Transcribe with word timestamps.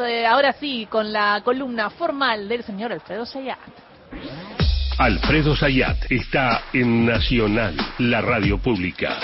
eh, 0.00 0.26
ahora 0.26 0.52
sí 0.52 0.86
con 0.90 1.12
la 1.12 1.40
columna 1.44 1.90
formal 1.90 2.48
del 2.48 2.62
señor 2.62 2.92
Alfredo 2.92 3.26
Sayat. 3.26 3.58
Alfredo 4.98 5.56
Sayat 5.56 6.10
está 6.10 6.64
en 6.72 7.06
Nacional, 7.06 7.76
la 7.98 8.20
radio 8.20 8.58
pública. 8.58 9.18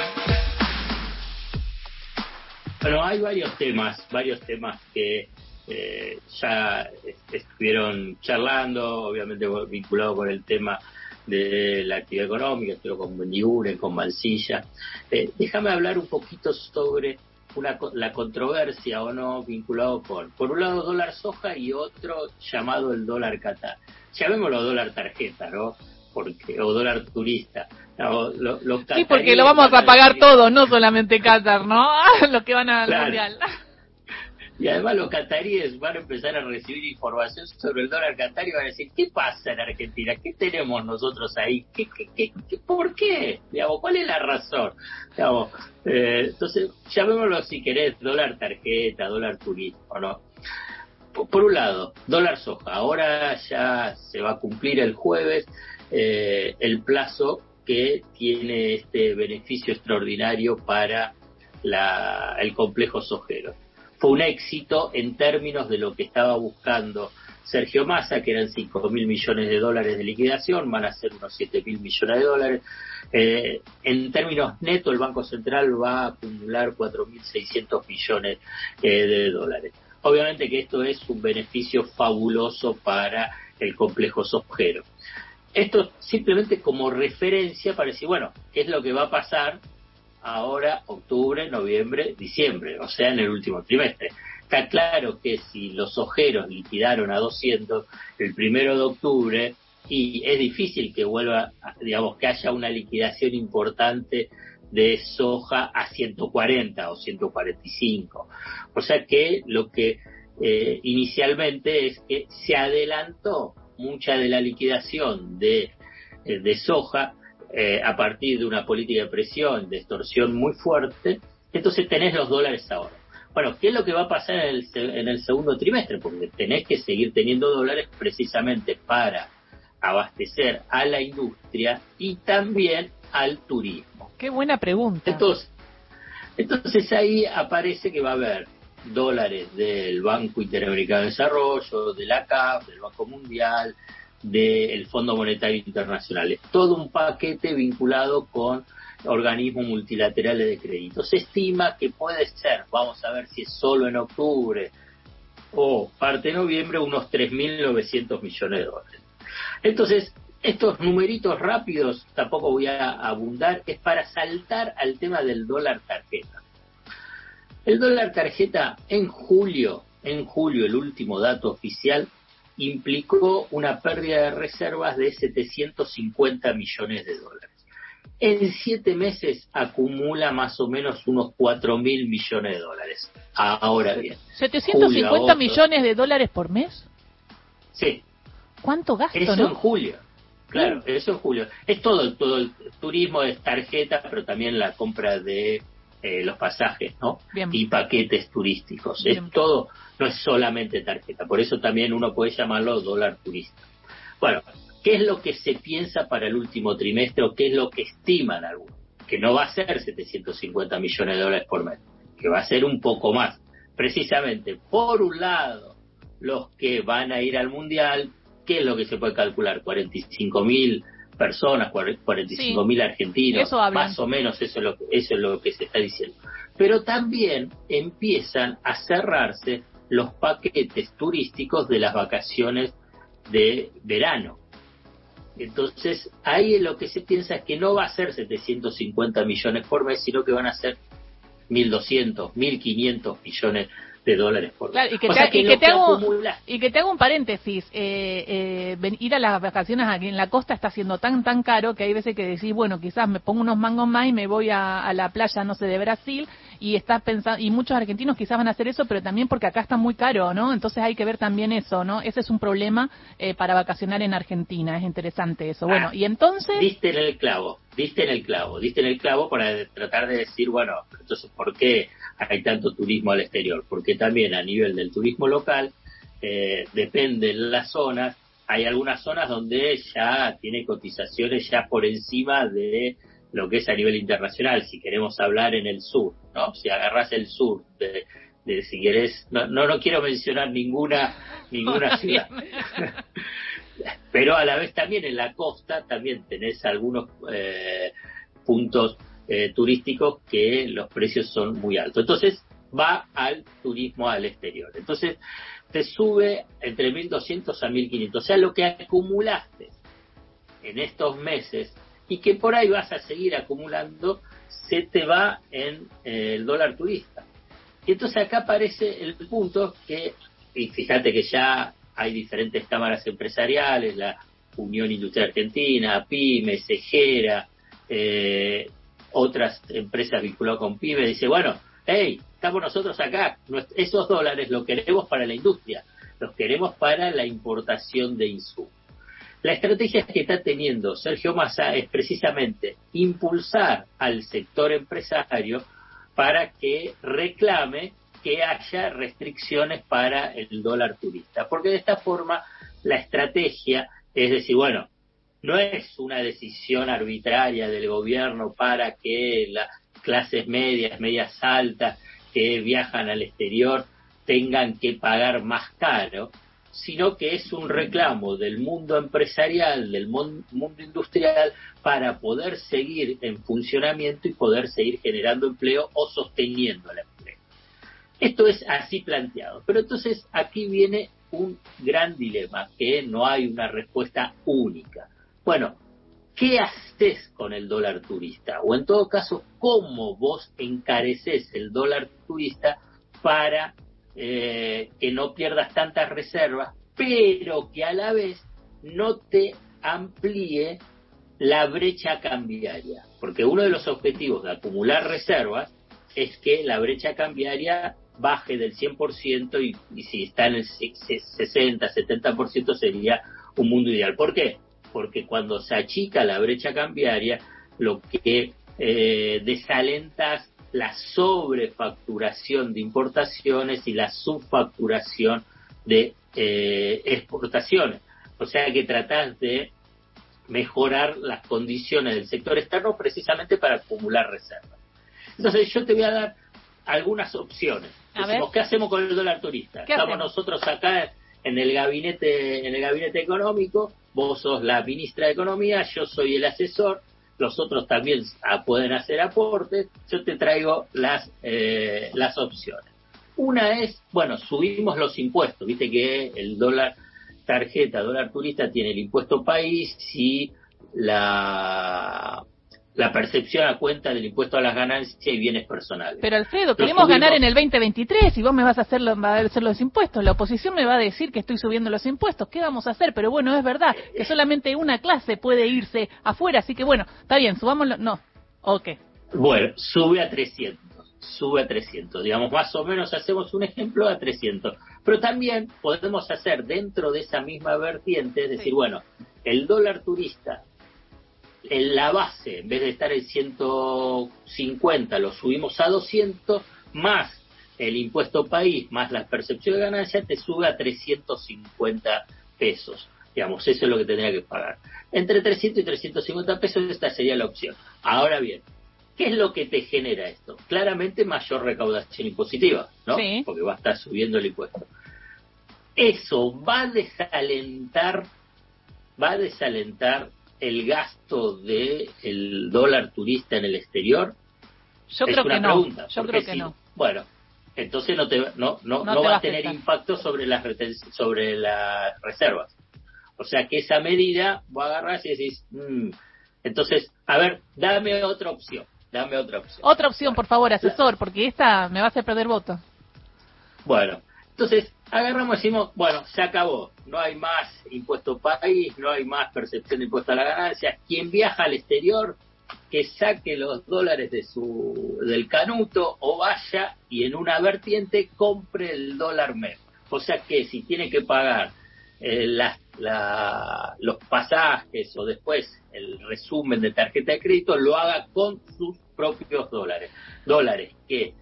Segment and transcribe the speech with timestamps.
[2.82, 5.28] Bueno, hay varios temas, varios temas que
[5.68, 6.88] eh, ya
[7.30, 10.78] estuvieron charlando, obviamente vinculado con el tema
[11.26, 14.64] de la actividad económica, estuvo con Bendiure, con Mansilla.
[15.10, 17.18] Eh, déjame hablar un poquito sobre
[17.54, 22.92] una, la controversia o no vinculado con, por un lado, dólar soja y otro llamado
[22.92, 23.76] el dólar Qatar.
[24.14, 25.76] Llamémoslo dólar tarjeta, ¿no?
[26.12, 27.68] Porque, o dólar turista.
[28.94, 31.88] sí, porque lo vamos a pagar todos, no solamente Qatar, ¿no?
[32.30, 33.38] Los que van al mundial.
[34.60, 38.52] Y además los cataríes van a empezar a recibir información sobre el dólar catarí y
[38.52, 40.14] van a decir, ¿qué pasa en Argentina?
[40.22, 41.64] ¿Qué tenemos nosotros ahí?
[41.72, 43.40] ¿Qué, qué, qué, por qué?
[43.50, 44.72] Digamos, ¿Cuál es la razón?
[45.12, 45.50] Digamos,
[45.86, 50.20] eh, entonces, llamémoslo si querés, dólar tarjeta, dólar turismo, ¿no?
[51.14, 52.70] Por, un lado, dólar soja.
[52.70, 55.46] Ahora ya se va a cumplir el jueves
[55.90, 61.14] eh, el plazo que tiene este beneficio extraordinario para
[61.62, 63.54] la, el complejo sojero
[64.00, 67.12] fue un éxito en términos de lo que estaba buscando
[67.44, 71.34] Sergio Massa, que eran 5 mil millones de dólares de liquidación, van a ser unos
[71.36, 72.62] 7 mil millones de dólares.
[73.12, 78.38] Eh, en términos netos, el Banco Central va a acumular 4.600 millones
[78.82, 79.74] eh, de dólares.
[80.02, 84.82] Obviamente que esto es un beneficio fabuloso para el complejo sojero.
[85.52, 89.60] Esto simplemente como referencia para decir, bueno, ¿qué es lo que va a pasar
[90.22, 94.08] ahora octubre, noviembre, diciembre, o sea, en el último trimestre.
[94.42, 97.86] Está claro que si los ojeros liquidaron a 200
[98.18, 99.54] el primero de octubre,
[99.88, 104.28] y es difícil que vuelva, digamos, que haya una liquidación importante
[104.70, 108.28] de soja a 140 o 145.
[108.74, 109.98] O sea que lo que
[110.40, 115.72] eh, inicialmente es que se adelantó mucha de la liquidación de,
[116.24, 117.14] eh, de soja
[117.52, 121.20] eh, a partir de una política de presión, de extorsión muy fuerte,
[121.52, 122.94] entonces tenés los dólares ahora.
[123.32, 125.98] Bueno, ¿qué es lo que va a pasar en el, en el segundo trimestre?
[125.98, 129.28] Porque tenés que seguir teniendo dólares precisamente para
[129.80, 134.10] abastecer a la industria y también al turismo.
[134.18, 135.10] Qué buena pregunta.
[135.10, 135.50] Entonces,
[136.36, 138.48] entonces ahí aparece que va a haber
[138.84, 143.74] dólares del Banco Interamericano de Desarrollo, de la CAF, del Banco Mundial,
[144.22, 146.38] del Fondo Monetario Internacional.
[146.50, 148.64] Todo un paquete vinculado con
[149.04, 151.02] organismos multilaterales de crédito.
[151.02, 154.70] Se estima que puede ser, vamos a ver si es solo en octubre
[155.52, 159.00] o parte de noviembre, unos 3.900 millones de dólares.
[159.62, 165.80] Entonces, estos numeritos rápidos, tampoco voy a abundar, es para saltar al tema del dólar
[165.86, 166.42] tarjeta.
[167.66, 172.08] El dólar tarjeta en julio, en julio, el último dato oficial,
[172.60, 177.50] implicó una pérdida de reservas de 750 millones de dólares.
[178.20, 183.10] En siete meses acumula más o menos unos 4 mil millones de dólares.
[183.34, 184.16] Ahora bien.
[184.38, 186.86] ¿750 millones de dólares por mes?
[187.72, 188.02] Sí.
[188.60, 189.18] ¿Cuánto gasto?
[189.18, 189.96] Eso en julio.
[190.48, 191.46] Claro, eso en julio.
[191.66, 195.62] Es todo, todo el turismo, es tarjeta, pero también la compra de
[196.02, 197.18] eh, los pasajes, ¿no?
[197.52, 199.04] Y paquetes turísticos.
[199.04, 199.68] Es todo,
[199.98, 201.26] no es solamente tarjeta.
[201.26, 203.60] Por eso también uno puede llamarlo dólar turista.
[204.18, 204.42] Bueno,
[204.82, 207.82] ¿qué es lo que se piensa para el último trimestre o qué es lo que
[207.82, 208.76] estiman algunos?
[209.06, 211.80] Que no va a ser 750 millones de dólares por mes,
[212.18, 213.38] que va a ser un poco más.
[213.76, 215.76] Precisamente, por un lado,
[216.20, 218.10] los que van a ir al mundial,
[218.46, 219.62] ¿qué es lo que se puede calcular?
[219.62, 220.84] 45 mil
[221.20, 225.64] personas, 45 mil argentinos, más o menos eso es, lo, eso es lo que se
[225.64, 226.16] está diciendo.
[226.56, 232.72] Pero también empiezan a cerrarse los paquetes turísticos de las vacaciones
[233.30, 234.38] de verano.
[235.36, 239.84] Entonces, ahí lo que se piensa es que no va a ser 750 millones por
[239.84, 240.78] mes, sino que van a ser
[241.50, 243.68] 1.200, 1.500 millones
[244.04, 245.08] de dólares por y que,
[245.58, 245.66] te,
[246.78, 247.66] hago, un paréntesis.
[247.72, 251.74] Eh, eh, ir a las vacaciones aquí en la costa está siendo tan, tan caro
[251.74, 254.48] que hay veces que decís, bueno, quizás me pongo unos mangos más y me voy
[254.50, 256.26] a, la playa, no sé, de Brasil
[256.58, 259.60] y estás pensando, y muchos argentinos quizás van a hacer eso, pero también porque acá
[259.60, 260.52] está muy caro, ¿no?
[260.52, 262.00] Entonces hay que ver también eso, ¿no?
[262.02, 265.66] Ese es un problema eh, para vacacionar en Argentina, es interesante eso.
[265.66, 266.58] Bueno, ah, y entonces...
[266.60, 270.18] Diste en el clavo, diste en el clavo, diste en el clavo para tratar de
[270.18, 271.88] decir, bueno, entonces, ¿por qué
[272.28, 273.64] hay tanto turismo al exterior?
[273.68, 275.72] Porque también a nivel del turismo local,
[276.22, 282.46] eh, depende de las zonas, hay algunas zonas donde ya tiene cotizaciones ya por encima
[282.46, 282.96] de
[283.32, 286.52] lo que es a nivel internacional, si queremos hablar en el sur, ¿no?
[286.54, 288.04] Si agarras el sur de,
[288.50, 291.14] este, si querés, no, no, no quiero mencionar ninguna,
[291.50, 292.28] ninguna ciudad.
[294.12, 297.92] Pero a la vez también en la costa también tenés algunos eh,
[298.44, 298.98] puntos
[299.32, 302.02] eh, turísticos que los precios son muy altos.
[302.02, 302.42] Entonces
[302.76, 304.72] va al turismo al exterior.
[304.74, 305.18] Entonces
[305.70, 308.16] te sube entre 1.200 a 1.500.
[308.16, 309.68] O sea, lo que acumulaste
[310.64, 311.72] en estos meses
[312.08, 316.76] y que por ahí vas a seguir acumulando, se te va en eh, el dólar
[316.76, 317.24] turista.
[317.86, 320.14] Y entonces acá aparece el punto que,
[320.56, 324.18] y fíjate que ya hay diferentes cámaras empresariales, la
[324.56, 327.48] Unión Industrial Argentina, PYME, Cejera,
[327.88, 328.66] eh,
[329.12, 331.54] otras empresas vinculadas con PYME, dice, bueno,
[331.86, 333.38] hey, estamos nosotros acá,
[333.76, 335.84] esos dólares los queremos para la industria,
[336.18, 338.72] los queremos para la importación de insumos.
[339.42, 345.62] La estrategia que está teniendo Sergio Massa es precisamente impulsar al sector empresario
[346.14, 352.44] para que reclame que haya restricciones para el dólar turista, porque de esta forma
[352.82, 354.88] la estrategia es decir, bueno,
[355.42, 359.68] no es una decisión arbitraria del gobierno para que las
[360.02, 361.98] clases medias, medias altas
[362.32, 363.84] que viajan al exterior
[364.24, 366.30] tengan que pagar más caro,
[366.70, 370.44] sino que es un reclamo del mundo empresarial, del mundo
[370.78, 371.52] industrial,
[371.82, 377.38] para poder seguir en funcionamiento y poder seguir generando empleo o sosteniendo el empleo.
[378.20, 379.62] Esto es así planteado.
[379.66, 385.08] Pero entonces aquí viene un gran dilema, que no hay una respuesta única.
[385.50, 385.74] Bueno,
[386.36, 388.60] ¿qué haces con el dólar turista?
[388.62, 392.78] O en todo caso, ¿cómo vos encareces el dólar turista
[393.20, 393.74] para
[394.14, 398.40] eh, que no pierdas tantas reservas, pero que a la vez
[398.84, 400.78] no te amplíe
[401.40, 403.02] la brecha cambiaria.
[403.18, 405.74] Porque uno de los objetivos de acumular reservas
[406.14, 411.88] es que la brecha cambiaria baje del 100% y, y si está en el 60,
[411.92, 413.20] 70% sería
[413.56, 414.14] un mundo ideal.
[414.14, 414.58] ¿Por qué?
[414.92, 417.38] Porque cuando se achica la brecha cambiaria,
[417.78, 425.44] lo que eh, desalentas la sobrefacturación de importaciones y la subfacturación
[425.84, 428.00] de eh, exportaciones.
[428.38, 429.72] O sea que tratás de
[430.48, 434.78] mejorar las condiciones del sector externo precisamente para acumular reservas.
[435.36, 436.34] Entonces yo te voy a dar
[436.86, 437.90] algunas opciones.
[438.52, 439.82] ¿qué hacemos con el dólar turista?
[439.82, 441.12] Estamos nosotros acá
[441.42, 446.36] en el gabinete en el gabinete económico, vos sos la ministra de Economía, yo soy
[446.36, 447.02] el asesor,
[447.38, 448.22] los otros también
[448.66, 452.84] pueden hacer aportes, yo te traigo las, eh, las opciones.
[453.36, 456.94] Una es, bueno, subimos los impuestos, viste que el dólar
[457.46, 460.52] tarjeta, dólar turista tiene el impuesto país y
[460.94, 462.44] la
[463.00, 466.18] la percepción a cuenta del impuesto a las ganancias y bienes personales.
[466.20, 469.40] Pero Alfredo, queremos ganar en el 2023 y vos me vas a hacer, va a
[469.40, 470.22] hacer los impuestos.
[470.22, 472.48] La oposición me va a decir que estoy subiendo los impuestos.
[472.48, 473.14] ¿Qué vamos a hacer?
[473.14, 477.38] Pero bueno, es verdad que solamente una clase puede irse afuera, así que bueno, está
[477.38, 477.96] bien, subámoslo.
[477.96, 478.20] No,
[478.60, 478.90] ok.
[479.32, 480.78] Bueno, sube a 300,
[481.20, 482.22] sube a 300.
[482.22, 484.76] Digamos, más o menos hacemos un ejemplo a 300.
[485.02, 489.00] Pero también podemos hacer dentro de esa misma vertiente, es decir, bueno,
[489.42, 490.64] el dólar turista
[491.64, 496.62] en la base, en vez de estar en 150, lo subimos a 200,
[496.94, 497.40] más
[497.78, 502.26] el impuesto país, más la percepción de ganancia, te sube a 350
[502.58, 503.08] pesos.
[503.34, 504.78] Digamos, eso es lo que tendría que pagar.
[505.12, 507.74] Entre 300 y 350 pesos, esta sería la opción.
[508.02, 508.62] Ahora bien,
[509.16, 510.56] ¿qué es lo que te genera esto?
[510.68, 513.16] Claramente mayor recaudación impositiva, ¿no?
[513.44, 514.86] Porque va a estar subiendo el impuesto.
[515.96, 518.24] Eso va a desalentar,
[519.20, 524.34] va a desalentar el gasto del el dólar turista en el exterior?
[525.08, 526.08] Yo creo que no.
[526.08, 526.74] Yo creo que no.
[526.94, 527.24] Bueno,
[527.76, 530.64] entonces no te no no, no, va a tener impacto sobre las
[531.12, 532.76] sobre las reservas.
[533.36, 536.10] O sea que esa medida va a agarrar y decís, mm".
[536.62, 539.80] entonces, a ver, dame otra opción, dame otra opción.
[539.82, 542.78] Otra opción, por favor, asesor, porque esta me va a hacer perder voto.
[543.86, 549.24] Bueno, entonces agarramos y decimos, bueno, se acabó, no hay más impuesto país, no hay
[549.24, 550.98] más percepción de impuesto a la ganancia.
[551.06, 552.36] Quien viaja al exterior,
[552.90, 558.92] que saque los dólares de su, del canuto o vaya y en una vertiente compre
[558.92, 559.78] el dólar MEP.
[560.10, 561.70] O sea que si tiene que pagar
[562.20, 562.46] eh,
[563.98, 569.70] los pasajes o después el resumen de tarjeta de crédito, lo haga con sus propios
[569.70, 570.10] dólares.
[570.44, 571.34] Dólares que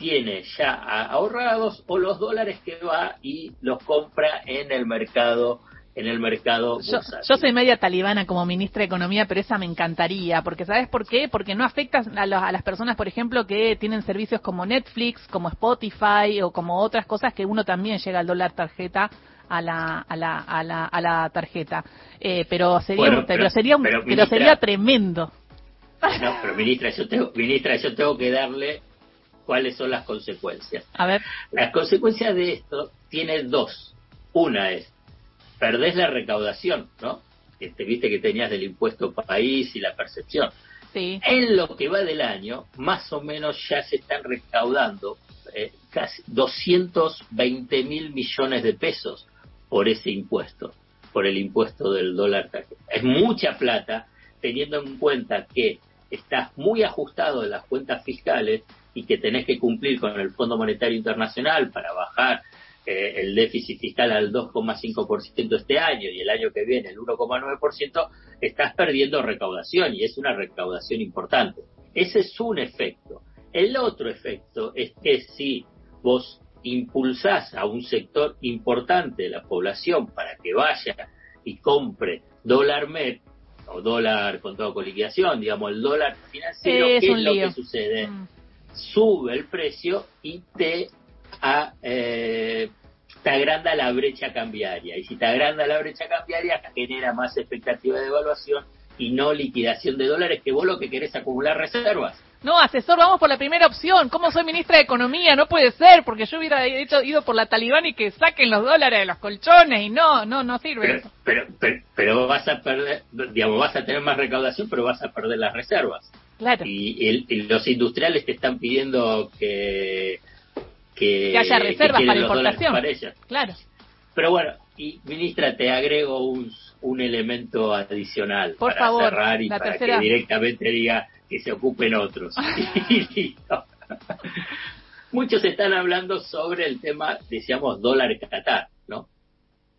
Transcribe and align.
tiene 0.00 0.42
ya 0.56 0.72
ahorrados 1.10 1.84
o 1.86 1.98
los 1.98 2.18
dólares 2.18 2.58
que 2.64 2.78
va 2.78 3.16
y 3.22 3.52
los 3.60 3.84
compra 3.84 4.40
en 4.46 4.72
el 4.72 4.86
mercado 4.86 5.60
en 5.94 6.06
el 6.06 6.20
mercado 6.20 6.80
yo, 6.80 7.00
yo, 7.28 7.36
soy 7.36 7.52
media 7.52 7.76
talibana 7.76 8.24
como 8.24 8.46
ministra 8.46 8.80
de 8.80 8.86
Economía, 8.86 9.26
pero 9.26 9.40
esa 9.40 9.58
me 9.58 9.66
encantaría, 9.66 10.40
porque 10.40 10.64
¿sabes 10.64 10.88
por 10.88 11.06
qué? 11.06 11.28
Porque 11.28 11.54
no 11.54 11.64
afecta 11.64 11.98
a, 11.98 12.22
a, 12.22 12.52
las 12.52 12.62
personas, 12.62 12.96
por 12.96 13.08
ejemplo, 13.08 13.44
que 13.46 13.76
tienen 13.76 14.02
servicios 14.02 14.40
como 14.40 14.64
Netflix, 14.64 15.26
como 15.28 15.48
Spotify 15.48 16.40
o 16.42 16.52
como 16.52 16.80
otras 16.80 17.06
cosas 17.06 17.34
que 17.34 17.44
uno 17.44 17.64
también 17.64 17.98
llega 17.98 18.20
al 18.20 18.26
dólar 18.26 18.52
tarjeta 18.52 19.10
a 19.48 19.60
la, 19.60 19.98
a 20.08 20.16
la, 20.16 20.38
a 20.38 20.62
la, 20.62 20.84
a 20.86 21.00
la 21.00 21.28
tarjeta. 21.30 21.84
Eh, 22.20 22.46
pero 22.48 22.80
sería, 22.80 23.24
pero, 23.26 23.50
sería, 23.50 23.76
pero, 23.82 24.26
sería 24.26 24.56
tremendo. 24.56 25.30
No, 26.00 26.36
pero 26.40 26.54
ministra, 26.54 26.90
yo 26.90 27.08
tengo, 27.08 27.32
ministra, 27.34 27.76
yo 27.76 27.94
tengo 27.94 28.16
que 28.16 28.30
darle 28.30 28.80
cuáles 29.50 29.76
son 29.76 29.90
las 29.90 30.04
consecuencias. 30.04 30.84
A 30.94 31.06
ver. 31.06 31.22
Las 31.50 31.72
consecuencias 31.72 32.36
de 32.36 32.52
esto 32.52 32.92
tiene 33.08 33.42
dos. 33.42 33.96
Una 34.32 34.70
es 34.70 34.88
perdés 35.58 35.96
la 35.96 36.06
recaudación, 36.06 36.88
¿no? 37.02 37.20
Que 37.58 37.70
te 37.70 37.82
viste 37.82 38.08
que 38.08 38.20
tenías 38.20 38.48
del 38.48 38.62
impuesto 38.62 39.12
país 39.12 39.74
y 39.74 39.80
la 39.80 39.96
percepción. 39.96 40.50
Sí. 40.92 41.20
En 41.26 41.56
lo 41.56 41.76
que 41.76 41.88
va 41.88 41.98
del 41.98 42.20
año, 42.20 42.66
más 42.76 43.12
o 43.12 43.22
menos 43.22 43.56
ya 43.68 43.82
se 43.82 43.96
están 43.96 44.22
recaudando 44.22 45.18
eh, 45.52 45.72
casi 45.90 46.22
220 46.28 47.82
mil 47.82 48.12
millones 48.12 48.62
de 48.62 48.74
pesos 48.74 49.26
por 49.68 49.88
ese 49.88 50.12
impuesto, 50.12 50.72
por 51.12 51.26
el 51.26 51.36
impuesto 51.36 51.92
del 51.92 52.14
dólar. 52.14 52.50
Es 52.88 53.02
mucha 53.02 53.58
plata, 53.58 54.06
teniendo 54.40 54.80
en 54.80 54.96
cuenta 54.96 55.48
que 55.52 55.80
estás 56.08 56.56
muy 56.56 56.84
ajustado 56.84 57.42
en 57.42 57.50
las 57.50 57.64
cuentas 57.64 58.04
fiscales 58.04 58.62
y 58.94 59.04
que 59.04 59.18
tenés 59.18 59.46
que 59.46 59.58
cumplir 59.58 60.00
con 60.00 60.18
el 60.18 60.30
Fondo 60.30 60.56
Monetario 60.56 60.96
Internacional 60.96 61.70
para 61.70 61.92
bajar 61.92 62.42
eh, 62.86 63.20
el 63.20 63.34
déficit 63.34 63.78
fiscal 63.78 64.10
al 64.10 64.32
2,5% 64.32 65.56
este 65.56 65.78
año 65.78 66.08
y 66.10 66.20
el 66.20 66.30
año 66.30 66.50
que 66.52 66.64
viene 66.64 66.88
el 66.88 66.98
1,9%, 66.98 68.08
estás 68.40 68.74
perdiendo 68.74 69.22
recaudación 69.22 69.94
y 69.94 70.04
es 70.04 70.16
una 70.18 70.34
recaudación 70.34 71.00
importante. 71.00 71.62
Ese 71.94 72.20
es 72.20 72.40
un 72.40 72.58
efecto. 72.58 73.22
El 73.52 73.76
otro 73.76 74.08
efecto 74.08 74.72
es 74.74 74.92
que 75.02 75.20
si 75.20 75.66
vos 76.02 76.40
impulsás 76.62 77.54
a 77.54 77.66
un 77.66 77.82
sector 77.82 78.36
importante 78.40 79.24
de 79.24 79.30
la 79.30 79.42
población 79.42 80.06
para 80.08 80.36
que 80.36 80.54
vaya 80.54 81.08
y 81.44 81.58
compre 81.58 82.22
dólar 82.44 82.88
MEP 82.88 83.20
o 83.68 83.80
dólar 83.82 84.40
con 84.40 84.56
todo 84.56 84.74
con 84.74 84.84
liquidación, 84.84 85.40
digamos 85.40 85.70
el 85.70 85.82
dólar 85.82 86.16
financiero, 86.30 86.86
¿qué 86.86 87.12
es 87.12 87.18
lo 87.18 87.32
que 87.32 87.52
sucede? 87.52 88.06
Mm. 88.06 88.28
Sube 88.72 89.34
el 89.34 89.46
precio 89.46 90.06
y 90.22 90.42
te 90.56 90.88
a, 91.40 91.74
eh, 91.82 92.70
te 93.22 93.30
agranda 93.30 93.74
la 93.74 93.92
brecha 93.92 94.32
cambiaria. 94.32 94.96
Y 94.96 95.04
si 95.04 95.16
te 95.16 95.26
agranda 95.26 95.66
la 95.66 95.78
brecha 95.78 96.08
cambiaria, 96.08 96.60
genera 96.74 97.12
más 97.12 97.36
expectativa 97.36 97.98
de 97.98 98.06
evaluación 98.06 98.64
y 98.98 99.12
no 99.12 99.32
liquidación 99.32 99.96
de 99.96 100.06
dólares, 100.06 100.42
que 100.44 100.52
vos 100.52 100.66
lo 100.66 100.78
que 100.78 100.90
querés 100.90 101.14
acumular 101.16 101.56
reservas. 101.56 102.22
No, 102.42 102.58
asesor, 102.58 102.96
vamos 102.96 103.20
por 103.20 103.28
la 103.28 103.36
primera 103.36 103.66
opción. 103.66 104.08
¿Cómo 104.08 104.30
soy 104.30 104.44
ministra 104.44 104.76
de 104.76 104.84
Economía? 104.84 105.36
No 105.36 105.46
puede 105.46 105.72
ser, 105.72 106.04
porque 106.04 106.24
yo 106.24 106.38
hubiera 106.38 106.64
hecho, 106.64 107.02
ido 107.02 107.20
por 107.20 107.34
la 107.34 107.46
talibán 107.46 107.84
y 107.84 107.92
que 107.92 108.10
saquen 108.12 108.48
los 108.48 108.64
dólares 108.64 109.00
de 109.00 109.04
los 109.04 109.18
colchones 109.18 109.82
y 109.82 109.90
no, 109.90 110.24
no, 110.24 110.42
no 110.42 110.58
sirve. 110.58 111.02
Pero, 111.22 111.46
pero, 111.58 111.82
pero, 111.94 112.26
vas 112.26 112.48
a 112.48 112.62
perder, 112.62 113.02
digamos, 113.12 113.58
vas 113.58 113.76
a 113.76 113.84
tener 113.84 114.00
más 114.00 114.16
recaudación, 114.16 114.70
pero 114.70 114.84
vas 114.84 115.02
a 115.02 115.12
perder 115.12 115.38
las 115.38 115.52
reservas. 115.52 116.10
Claro. 116.40 116.64
Y, 116.64 117.42
los 117.42 117.66
industriales 117.66 118.24
te 118.24 118.32
están 118.32 118.58
pidiendo 118.58 119.30
que 119.38 120.20
que, 120.94 121.36
haya 121.36 121.58
reservas 121.58 122.02
para 122.02 122.20
importación. 122.20 122.74
Claro. 123.28 123.54
Pero 124.14 124.30
bueno, 124.30 124.54
y 124.78 125.00
ministra, 125.04 125.54
te 125.54 125.70
agrego 125.70 126.26
un, 126.26 126.50
un 126.80 127.00
elemento 127.00 127.74
adicional 127.74 128.54
Por 128.58 128.72
para 128.72 128.86
favor, 128.86 129.04
cerrar 129.04 129.42
y 129.42 129.48
para 129.50 129.76
que 129.76 129.98
directamente 129.98 130.70
diga 130.70 131.08
que 131.28 131.40
se 131.40 131.52
ocupen 131.52 131.94
otros. 131.94 132.34
Muchos 135.12 135.44
están 135.44 135.74
hablando 135.74 136.20
sobre 136.20 136.66
el 136.66 136.80
tema, 136.80 137.18
decíamos, 137.28 137.82
dólar 137.82 138.18
Qatar, 138.18 138.68
¿no? 138.88 139.08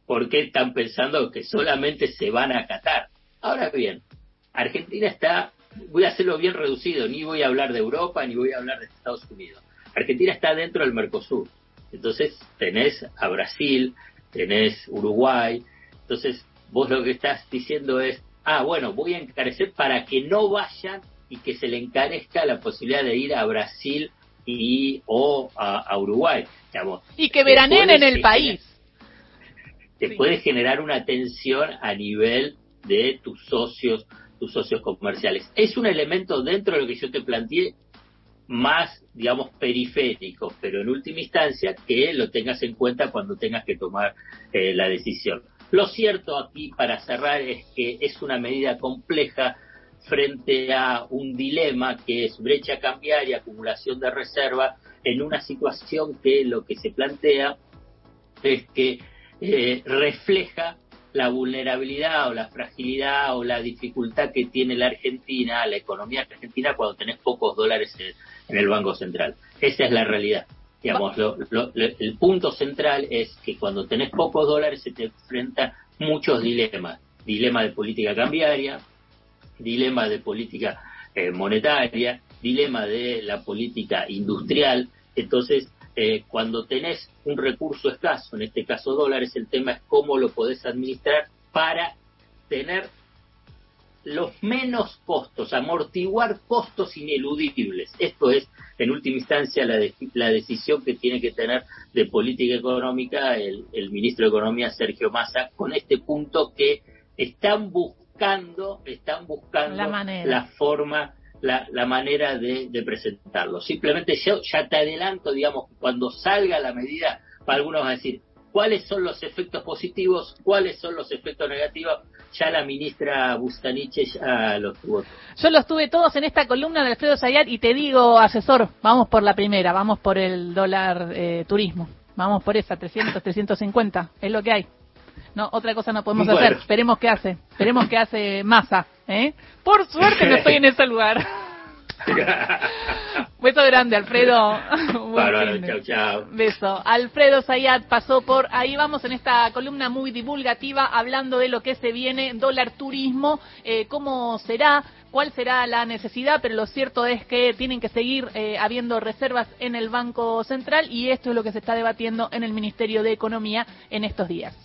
¿Por 0.06 0.30
qué 0.30 0.42
están 0.42 0.74
pensando 0.74 1.32
que 1.32 1.44
solamente 1.44 2.08
se 2.08 2.30
van 2.30 2.52
a 2.52 2.68
Qatar? 2.68 3.08
Ahora 3.42 3.72
bien, 3.72 4.04
Argentina 4.54 5.08
está, 5.08 5.54
voy 5.90 6.04
a 6.04 6.10
hacerlo 6.10 6.38
bien 6.38 6.54
reducido, 6.54 7.08
ni 7.08 7.24
voy 7.24 7.44
a 7.44 7.48
hablar 7.48 7.74
de 7.74 7.80
Europa, 7.80 8.26
ni 8.26 8.36
voy 8.36 8.52
a 8.54 8.58
hablar 8.58 8.80
de 8.80 8.86
Estados 8.86 9.30
Unidos. 9.30 9.62
Argentina 9.96 10.34
está 10.34 10.56
dentro 10.56 10.84
del 10.84 10.94
Mercosur. 10.94 11.48
Entonces 11.92 12.40
tenés 12.58 13.06
a 13.18 13.28
Brasil, 13.28 13.94
tenés 14.32 14.88
Uruguay. 14.88 15.64
Entonces 16.02 16.46
vos 16.72 16.90
lo 16.90 17.04
que 17.04 17.12
estás 17.12 17.50
diciendo 17.50 18.00
es, 18.00 18.22
ah, 18.44 18.64
bueno, 18.64 18.94
voy 18.94 19.14
a 19.14 19.20
encarecer 19.20 19.74
para 19.74 20.06
que 20.06 20.22
no 20.22 20.50
vayan 20.50 21.02
y 21.30 21.38
que 21.38 21.56
se 21.56 21.68
le 21.68 21.78
encarezca 21.78 22.46
la 22.46 22.60
posibilidad 22.60 23.04
de 23.04 23.16
ir 23.16 23.36
a 23.36 23.46
Brasil 23.46 24.12
y 24.46 25.02
o 25.06 25.50
a, 25.56 25.98
Uruguay. 25.98 26.46
y 27.18 27.30
que 27.30 27.44
veraneen 27.44 27.90
en 27.90 28.04
el 28.04 28.22
país. 28.22 28.60
Te 30.00 30.16
puede 30.16 30.38
generar 30.38 30.82
una 30.82 31.06
tensión 31.06 31.70
a 31.82 31.94
nivel 31.94 32.56
de 32.88 33.20
tus 33.24 33.46
socios, 33.46 34.08
tus 34.42 34.54
socios 34.54 34.82
comerciales. 34.82 35.52
Es 35.56 35.78
un 35.78 35.86
elemento 35.86 36.42
dentro 36.42 36.74
de 36.74 36.82
lo 36.82 36.88
que 36.88 36.96
yo 36.96 37.12
te 37.12 37.22
planteé 37.22 37.76
más, 38.48 39.06
digamos, 39.14 39.52
periférico, 39.60 40.52
pero 40.60 40.82
en 40.82 40.90
última 40.90 41.20
instancia 41.20 41.76
que 41.88 42.12
lo 42.12 42.32
tengas 42.32 42.64
en 42.64 42.74
cuenta 42.74 43.12
cuando 43.12 43.36
tengas 43.36 43.64
que 43.64 43.78
tomar 43.78 44.16
eh, 44.52 44.74
la 44.74 44.90
decisión. 44.90 45.44
Lo 45.70 45.86
cierto 45.86 46.40
aquí, 46.40 46.72
para 46.76 47.00
cerrar, 47.02 47.40
es 47.42 47.68
que 47.76 48.00
es 48.02 48.20
una 48.24 48.40
medida 48.40 48.80
compleja 48.80 49.58
frente 50.10 50.74
a 50.74 51.06
un 51.08 51.38
dilema 51.38 51.98
que 51.98 52.26
es 52.26 52.40
brecha 52.40 52.80
cambiaria, 52.80 53.38
acumulación 53.38 54.00
de 54.00 54.10
reserva, 54.10 54.78
en 55.04 55.22
una 55.22 55.40
situación 55.42 56.20
que 56.20 56.44
lo 56.46 56.66
que 56.66 56.76
se 56.78 56.90
plantea 56.90 57.58
es 58.42 58.68
que 58.72 58.98
eh, 59.40 59.84
refleja 59.86 60.78
la 61.14 61.30
vulnerabilidad 61.30 62.30
o 62.30 62.34
la 62.34 62.48
fragilidad 62.48 63.38
o 63.38 63.44
la 63.44 63.62
dificultad 63.62 64.32
que 64.32 64.46
tiene 64.46 64.76
la 64.76 64.88
Argentina, 64.88 65.66
la 65.66 65.78
economía 65.78 66.22
argentina, 66.22 66.76
cuando 66.76 66.96
tenés 66.96 67.18
pocos 67.18 67.56
dólares 67.56 67.96
en, 68.00 68.58
el 68.58 68.68
Banco 68.68 68.96
Central. 68.96 69.36
Esa 69.60 69.86
es 69.86 69.92
la 69.92 70.04
realidad. 70.04 70.46
Digamos, 70.82 71.16
el 71.76 72.18
punto 72.18 72.52
central 72.52 73.08
es 73.10 73.36
que 73.46 73.58
cuando 73.58 73.86
tenés 73.86 74.10
pocos 74.10 74.48
dólares 74.48 74.82
se 74.82 74.92
te 74.92 75.06
enfrenta 75.06 75.78
muchos 76.00 76.42
dilemas. 76.42 77.00
Dilema 77.26 77.64
de 77.64 77.70
política 77.70 78.16
cambiaria, 78.16 78.80
dilema 79.60 80.10
de 80.10 80.20
política 80.20 80.82
eh, 81.14 81.32
monetaria, 81.32 82.22
dilema 82.42 82.86
de 82.86 83.22
la 83.22 83.44
política 83.44 84.06
industrial. 84.10 84.90
Entonces, 85.16 85.70
eh, 85.96 86.24
cuando 86.28 86.66
tenés 86.66 87.10
un 87.26 87.38
recurso 87.38 87.90
escaso, 87.90 88.36
en 88.36 88.44
este 88.44 88.66
caso 88.66 88.94
dólares, 88.94 89.36
el 89.36 89.48
tema 89.48 89.74
es 89.74 89.82
cómo 89.88 90.18
lo 90.18 90.30
podés 90.30 90.66
administrar 90.66 91.26
para 91.52 91.96
tener 92.48 92.90
los 94.04 94.32
menos 94.42 95.00
costos, 95.06 95.54
amortiguar 95.54 96.40
costos 96.48 96.98
ineludibles. 96.98 97.92
Esto 98.00 98.32
es, 98.32 98.50
en 98.78 98.92
última 98.92 99.18
instancia, 99.18 99.66
la, 99.66 99.80
la 100.14 100.30
decisión 100.30 100.84
que 100.84 100.96
tiene 100.96 101.22
que 101.22 101.32
tener 101.32 101.64
de 101.94 102.06
política 102.06 102.56
económica 102.56 103.36
el, 103.36 103.66
el, 103.74 103.92
ministro 103.92 104.26
de 104.26 104.30
Economía, 104.30 104.72
Sergio 104.72 105.12
Massa, 105.12 105.52
con 105.56 105.74
este 105.74 106.00
punto 106.00 106.54
que 106.56 106.82
están 107.16 107.72
buscando, 107.72 108.82
están 108.86 109.28
buscando 109.28 109.76
la, 109.76 110.24
la 110.26 110.46
forma 110.58 111.14
la, 111.42 111.68
la 111.72 111.86
manera 111.86 112.38
de, 112.38 112.70
presentarlo. 112.86 113.62
Simplemente 113.62 114.16
yo 114.16 114.42
ya 114.42 114.68
te 114.68 114.78
adelanto, 114.78 115.32
digamos, 115.32 115.66
cuando 115.80 116.10
salga 116.12 116.60
la 116.60 116.74
medida, 116.74 117.22
para 117.46 117.58
algunos 117.58 117.82
van 117.82 117.90
a 117.90 117.96
decir 117.96 118.22
cuáles 118.52 118.88
son 118.88 119.04
los 119.04 119.22
efectos 119.24 119.64
positivos, 119.64 120.36
cuáles 120.44 120.80
son 120.80 120.96
los 120.96 121.12
efectos 121.12 121.50
negativos. 121.50 122.00
Ya 122.34 122.50
la 122.50 122.64
ministra 122.64 123.36
Bustaniche 123.36 124.06
ya 124.06 124.58
los 124.58 124.78
tuvo. 124.80 125.04
Yo 125.36 125.50
los 125.50 125.68
tuve 125.68 125.90
todos 125.90 126.16
en 126.16 126.24
esta 126.24 126.48
columna 126.48 126.84
de 126.84 126.92
Alfredo 126.92 127.18
Sayat 127.18 127.48
y 127.50 127.60
te 127.60 127.74
digo, 127.74 128.18
asesor, 128.18 128.70
vamos 128.82 129.10
por 129.10 129.22
la 129.22 129.34
primera, 129.34 129.74
vamos 129.74 130.00
por 130.00 130.18
el 130.18 130.54
dólar 130.54 131.12
eh, 131.14 131.44
turismo. 131.48 131.90
Vamos 132.16 132.44
por 132.44 132.56
esa, 132.56 132.78
300, 132.78 133.22
350, 133.22 134.12
es 134.22 134.32
lo 134.32 134.44
que 134.44 134.52
hay. 134.52 134.68
No, 135.36 135.50
otra 135.52 135.74
cosa 135.74 135.92
no 135.92 136.04
podemos 136.04 136.28
hacer. 136.28 136.54
Esperemos 136.54 136.98
qué 136.98 137.10
hace. 137.10 137.38
Esperemos 137.52 137.88
qué 137.88 137.98
hace 137.98 138.44
masa. 138.44 138.86
¿Eh? 139.12 139.34
Por 139.64 139.86
suerte 139.88 140.26
no 140.26 140.36
estoy 140.36 140.56
en 140.56 140.66
ese 140.66 140.86
lugar. 140.86 141.26
Beso 143.42 143.64
grande, 143.64 143.96
Alfredo. 143.96 144.60
chao, 145.66 145.80
chao. 145.84 146.26
Beso. 146.32 146.82
Alfredo 146.86 147.42
Zayat 147.42 147.86
pasó 147.86 148.22
por 148.22 148.48
ahí. 148.52 148.76
Vamos 148.76 149.04
en 149.06 149.14
esta 149.14 149.52
columna 149.52 149.90
muy 149.90 150.12
divulgativa 150.12 150.86
hablando 150.86 151.38
de 151.40 151.48
lo 151.48 151.62
que 151.62 151.76
se 151.76 151.92
viene, 151.92 152.34
dólar 152.36 152.72
turismo, 152.72 153.40
eh, 153.64 153.88
cómo 153.88 154.40
será, 154.40 154.84
cuál 155.12 155.32
será 155.32 155.66
la 155.68 155.86
necesidad, 155.86 156.40
pero 156.42 156.56
lo 156.56 156.66
cierto 156.66 157.06
es 157.06 157.26
que 157.26 157.54
tienen 157.54 157.82
que 157.82 157.90
seguir 157.90 158.30
eh, 158.34 158.58
habiendo 158.58 159.00
reservas 159.00 159.48
en 159.60 159.76
el 159.76 159.90
Banco 159.90 160.44
Central 160.44 160.88
y 160.92 161.10
esto 161.10 161.30
es 161.30 161.36
lo 161.36 161.44
que 161.44 161.52
se 161.52 161.60
está 161.60 161.76
debatiendo 161.76 162.30
en 162.32 162.44
el 162.44 162.54
Ministerio 162.54 163.04
de 163.04 163.12
Economía 163.12 163.66
en 163.90 164.04
estos 164.04 164.28
días. 164.28 164.56